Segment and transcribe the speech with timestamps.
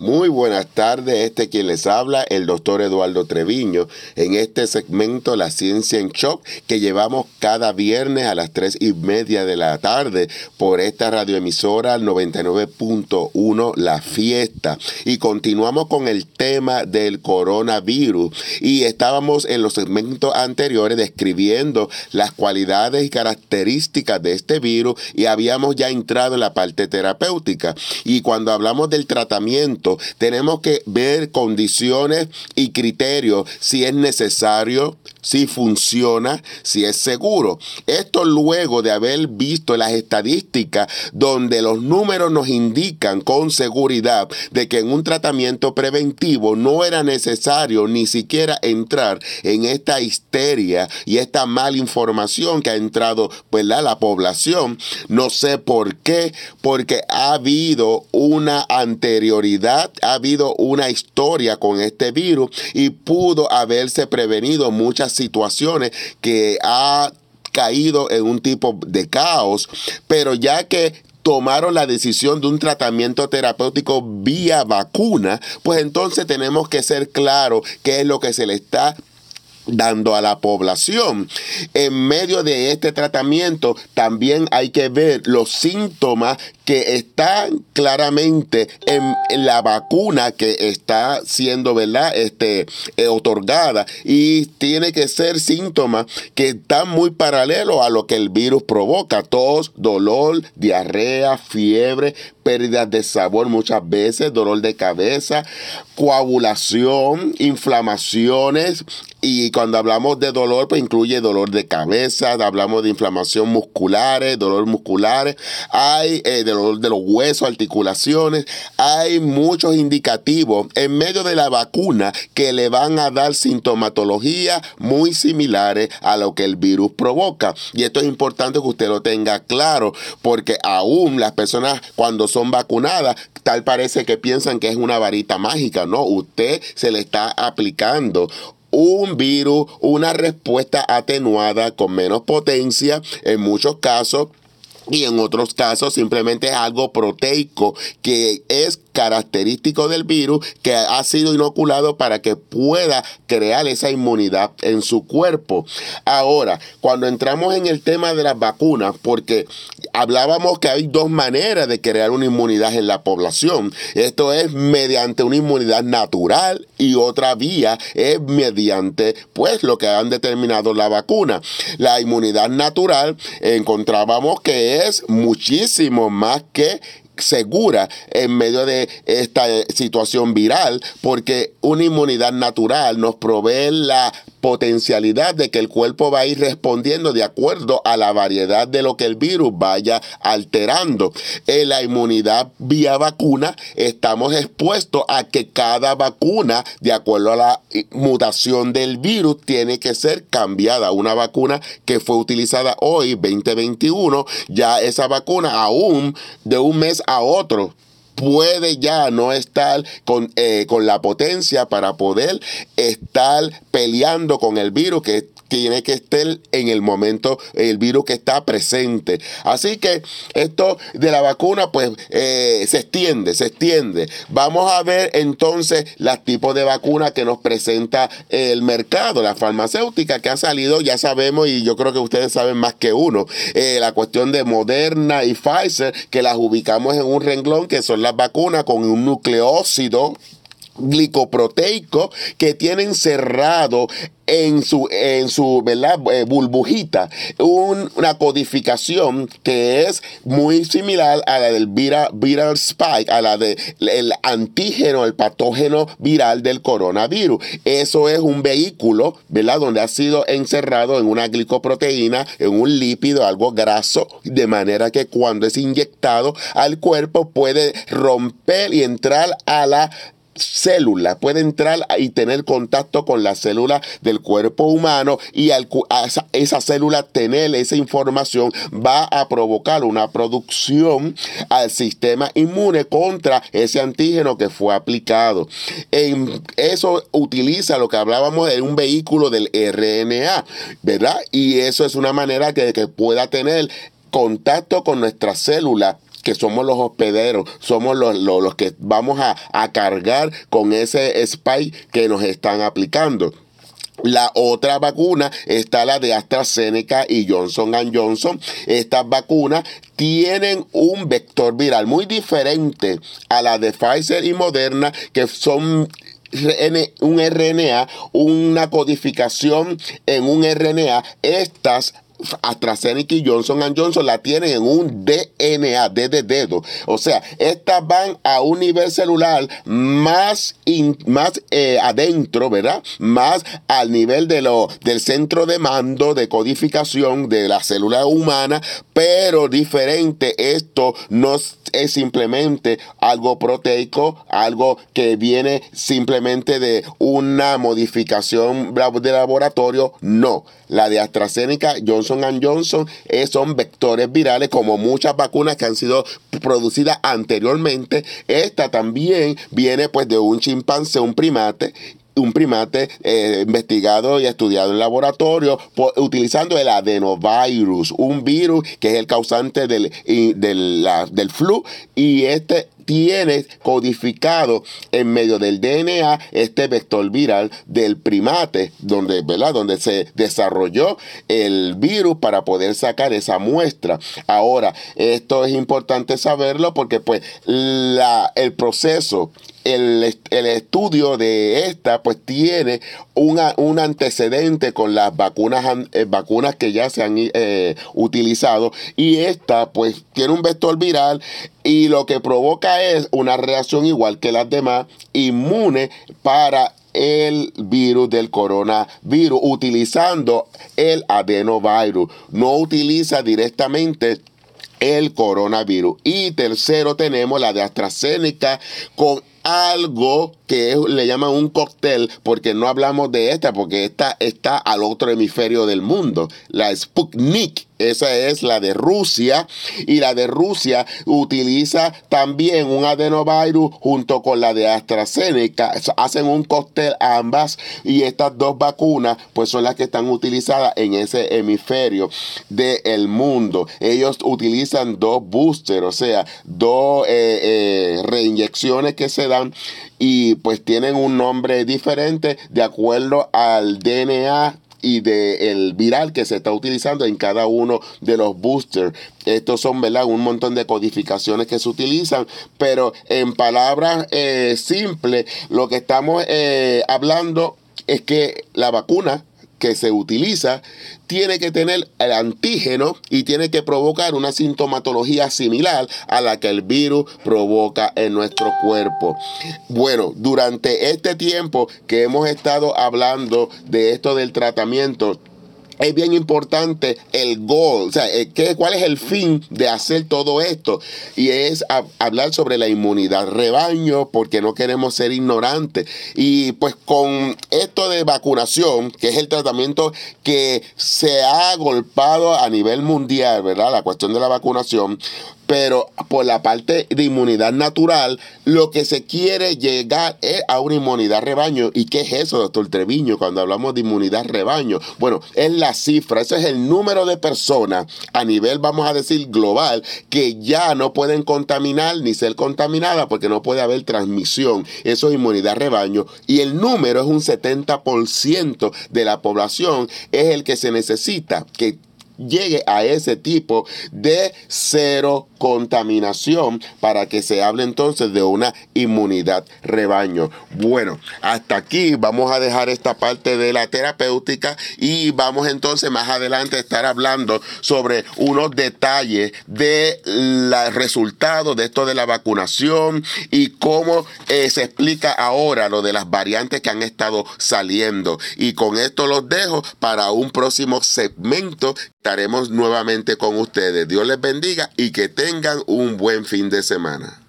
[0.00, 5.50] Muy buenas tardes, este quien les habla, el doctor Eduardo Treviño, en este segmento La
[5.50, 10.28] Ciencia en Shock que llevamos cada viernes a las tres y media de la tarde
[10.56, 14.78] por esta radioemisora 99.1 La Fiesta.
[15.04, 18.30] Y continuamos con el tema del coronavirus
[18.60, 25.24] y estábamos en los segmentos anteriores describiendo las cualidades y características de este virus y
[25.24, 27.74] habíamos ya entrado en la parte terapéutica.
[28.04, 29.87] Y cuando hablamos del tratamiento,
[30.18, 37.58] tenemos que ver condiciones y criterios si es necesario, si funciona, si es seguro.
[37.86, 44.68] Esto luego de haber visto las estadísticas donde los números nos indican con seguridad de
[44.68, 51.18] que en un tratamiento preventivo no era necesario ni siquiera entrar en esta histeria y
[51.18, 54.78] esta mala información que ha entrado pues, la población.
[55.08, 62.12] No sé por qué, porque ha habido una anterioridad ha habido una historia con este
[62.12, 67.12] virus y pudo haberse prevenido muchas situaciones que ha
[67.52, 69.68] caído en un tipo de caos,
[70.06, 76.68] pero ya que tomaron la decisión de un tratamiento terapéutico vía vacuna, pues entonces tenemos
[76.68, 78.96] que ser claros qué es lo que se le está
[79.68, 81.28] dando a la población.
[81.74, 89.14] En medio de este tratamiento también hay que ver los síntomas que están claramente en,
[89.44, 92.14] la vacuna que está siendo, ¿verdad?
[92.14, 98.16] Este, eh, otorgada y tiene que ser síntomas que están muy paralelos a lo que
[98.16, 99.22] el virus provoca.
[99.22, 102.14] Tos, dolor, diarrea, fiebre,
[102.48, 105.44] pérdidas de sabor muchas veces, dolor de cabeza,
[105.96, 108.86] coagulación, inflamaciones
[109.20, 114.66] y cuando hablamos de dolor, pues incluye dolor de cabeza, hablamos de inflamación musculares, dolor
[114.66, 115.34] musculares,
[115.70, 118.44] hay eh, dolor de los huesos, articulaciones,
[118.76, 125.12] hay muchos indicativos en medio de la vacuna que le van a dar sintomatología muy
[125.14, 127.56] similares a lo que el virus provoca.
[127.72, 132.37] Y esto es importante que usted lo tenga claro, porque aún las personas cuando son
[132.44, 136.02] vacunadas, tal parece que piensan que es una varita mágica, ¿no?
[136.02, 138.28] Usted se le está aplicando
[138.70, 144.28] un virus, una respuesta atenuada con menos potencia, en muchos casos
[144.90, 151.04] y en otros casos simplemente es algo proteico que es característico del virus que ha
[151.04, 155.64] sido inoculado para que pueda crear esa inmunidad en su cuerpo.
[156.04, 159.46] Ahora, cuando entramos en el tema de las vacunas, porque
[159.92, 163.72] hablábamos que hay dos maneras de crear una inmunidad en la población.
[163.94, 170.10] Esto es mediante una inmunidad natural y otra vía es mediante pues lo que han
[170.10, 171.40] determinado la vacuna.
[171.76, 176.80] La inmunidad natural encontrábamos que es muchísimo más que
[177.20, 185.34] segura en medio de esta situación viral, porque una inmunidad natural nos provee la potencialidad
[185.34, 188.96] de que el cuerpo va a ir respondiendo de acuerdo a la variedad de lo
[188.96, 191.12] que el virus vaya alterando.
[191.46, 197.60] En la inmunidad vía vacuna estamos expuestos a que cada vacuna, de acuerdo a la
[197.90, 200.92] mutación del virus, tiene que ser cambiada.
[200.92, 207.20] Una vacuna que fue utilizada hoy, 2021, ya esa vacuna aún de un mes a
[207.20, 207.74] otro
[208.18, 212.40] puede ya no estar con, eh, con la potencia para poder
[212.76, 218.12] estar peleando con el virus que tiene que estar en el momento el virus que
[218.12, 219.20] está presente.
[219.44, 220.02] Así que
[220.34, 224.08] esto de la vacuna pues eh, se extiende, se extiende.
[224.28, 230.20] Vamos a ver entonces los tipos de vacunas que nos presenta el mercado, la farmacéutica
[230.20, 233.78] que ha salido, ya sabemos y yo creo que ustedes saben más que uno, eh,
[233.80, 238.16] la cuestión de Moderna y Pfizer, que las ubicamos en un renglón, que son las
[238.16, 240.14] vacunas con un nucleócido
[240.78, 243.88] glicoproteico que tienen cerrado
[244.28, 245.98] en su, en su ¿verdad?
[246.12, 247.08] Eh, burbujita
[247.38, 253.56] una codificación que es muy similar a la del viral, viral spike, a la del
[253.80, 257.42] el antígeno, el patógeno viral del coronavirus.
[257.64, 259.60] Eso es un vehículo, ¿verdad?
[259.60, 265.06] Donde ha sido encerrado en una glicoproteína, en un lípido, algo graso, de manera que
[265.06, 269.90] cuando es inyectado al cuerpo puede romper y entrar a la
[270.38, 275.68] célula, puede entrar y tener contacto con la célula del cuerpo humano y al,
[276.32, 281.14] esa, célula tener esa información va a provocar una producción
[281.48, 285.48] al sistema inmune contra ese antígeno que fue aplicado.
[286.56, 290.44] Eso utiliza lo que hablábamos de un vehículo del RNA,
[290.82, 291.18] ¿verdad?
[291.30, 293.68] Y eso es una manera que, que pueda tener
[294.10, 299.72] contacto con nuestra célula que somos los hospederos, somos los, los, que vamos a, a
[299.72, 303.32] cargar con ese spike que nos están aplicando.
[304.02, 308.38] La otra vacuna está la de AstraZeneca y Johnson Johnson.
[308.66, 309.64] Estas vacunas
[309.96, 315.88] tienen un vector viral muy diferente a la de Pfizer y Moderna, que son
[317.00, 321.02] un RNA, una codificación en un RNA.
[321.22, 321.94] Estas
[322.42, 326.62] AstraZeneca y Johnson Johnson la tienen en un DNA, D de dedo.
[326.86, 330.56] O sea, estas van a un nivel celular más,
[331.06, 332.82] más eh, adentro, ¿verdad?
[332.98, 338.60] Más al nivel de lo, del centro de mando, de codificación de la célula humana,
[338.92, 340.56] pero diferente.
[340.56, 341.36] Esto no
[341.72, 349.92] es simplemente algo proteico, algo que viene simplemente de una modificación de laboratorio.
[350.00, 355.76] No, la de AstraZeneca, Johnson Johnson eh, son vectores virales como muchas vacunas que han
[355.76, 356.04] sido
[356.40, 358.04] producidas anteriormente.
[358.26, 361.74] Esta también viene pues de un chimpancé, un primate
[362.18, 365.58] un primate eh, investigado y estudiado en laboratorio
[365.96, 372.68] utilizando el adenovirus, un virus que es el causante del, del, del flu y este
[372.88, 379.52] tiene codificado en medio del DNA este vector viral del primate, donde, ¿verdad?
[379.52, 380.96] donde se desarrolló
[381.28, 383.98] el virus para poder sacar esa muestra.
[384.26, 389.32] Ahora, esto es importante saberlo porque pues la, el proceso
[389.74, 392.80] el, estudio de esta pues tiene
[393.14, 399.70] un antecedente con las vacunas, eh, vacunas que ya se han eh, utilizado y esta
[399.72, 401.22] pues tiene un vector viral
[401.64, 405.90] y lo que provoca es una reacción igual que las demás, inmune
[406.22, 412.10] para el virus del coronavirus utilizando el adenovirus.
[412.30, 414.20] No utiliza directamente
[414.80, 415.98] el coronavirus.
[416.04, 418.60] Y tercero tenemos la de AstraZeneca
[418.96, 424.58] con algo que le llaman un cóctel, porque no hablamos de esta, porque esta está
[424.58, 427.67] al otro hemisferio del mundo, la Sputnik.
[427.78, 429.46] Esa es la de Rusia
[429.86, 435.72] y la de Rusia utiliza también un adenovirus junto con la de AstraZeneca.
[435.96, 440.94] Hacen un cóctel ambas y estas dos vacunas pues son las que están utilizadas en
[440.94, 442.10] ese hemisferio
[442.48, 443.68] del mundo.
[443.80, 449.54] Ellos utilizan dos boosters, o sea, dos eh, eh, reinyecciones que se dan
[449.98, 456.36] y pues tienen un nombre diferente de acuerdo al DNA y del viral que se
[456.36, 458.96] está utilizando en cada uno de los boosters.
[459.24, 460.04] Estos son, ¿verdad?
[460.04, 462.26] Un montón de codificaciones que se utilizan,
[462.56, 469.24] pero en palabras eh, simples, lo que estamos eh, hablando es que la vacuna
[469.58, 470.62] que se utiliza
[471.06, 476.50] tiene que tener el antígeno y tiene que provocar una sintomatología similar a la que
[476.50, 479.16] el virus provoca en nuestro cuerpo.
[479.68, 485.18] Bueno, durante este tiempo que hemos estado hablando de esto del tratamiento,
[485.78, 490.06] es bien importante el goal, o sea, eh, ¿qué, cuál es el fin de hacer
[490.08, 490.80] todo esto.
[491.16, 491.64] Y es
[491.98, 495.86] hablar sobre la inmunidad rebaño, porque no queremos ser ignorantes.
[496.14, 499.92] Y pues con esto de vacunación, que es el tratamiento
[500.22, 503.72] que se ha golpado a nivel mundial, ¿verdad?
[503.72, 504.98] La cuestión de la vacunación,
[505.48, 510.74] pero por la parte de inmunidad natural, lo que se quiere llegar es a una
[510.74, 511.70] inmunidad rebaño.
[511.72, 514.78] ¿Y qué es eso, doctor Treviño, cuando hablamos de inmunidad rebaño?
[514.98, 519.28] Bueno, es la cifra, ese es el número de personas a nivel, vamos a decir,
[519.30, 524.66] global, que ya no pueden contaminar ni ser contaminadas porque no puede haber transmisión.
[524.84, 526.04] Eso es inmunidad rebaño.
[526.26, 531.78] Y el número es un 70% de la población, es el que se necesita, que
[532.18, 539.44] llegue a ese tipo de cero contaminación para que se hable entonces de una inmunidad
[539.62, 540.30] rebaño.
[540.50, 546.08] Bueno, hasta aquí vamos a dejar esta parte de la terapéutica y vamos entonces más
[546.08, 553.04] adelante a estar hablando sobre unos detalles de los resultados de esto de la vacunación
[553.30, 558.18] y cómo eh, se explica ahora lo de las variantes que han estado saliendo.
[558.36, 561.74] Y con esto los dejo para un próximo segmento
[562.08, 563.86] estaremos nuevamente con ustedes.
[563.86, 567.20] Dios les bendiga y que tengan un buen fin de semana.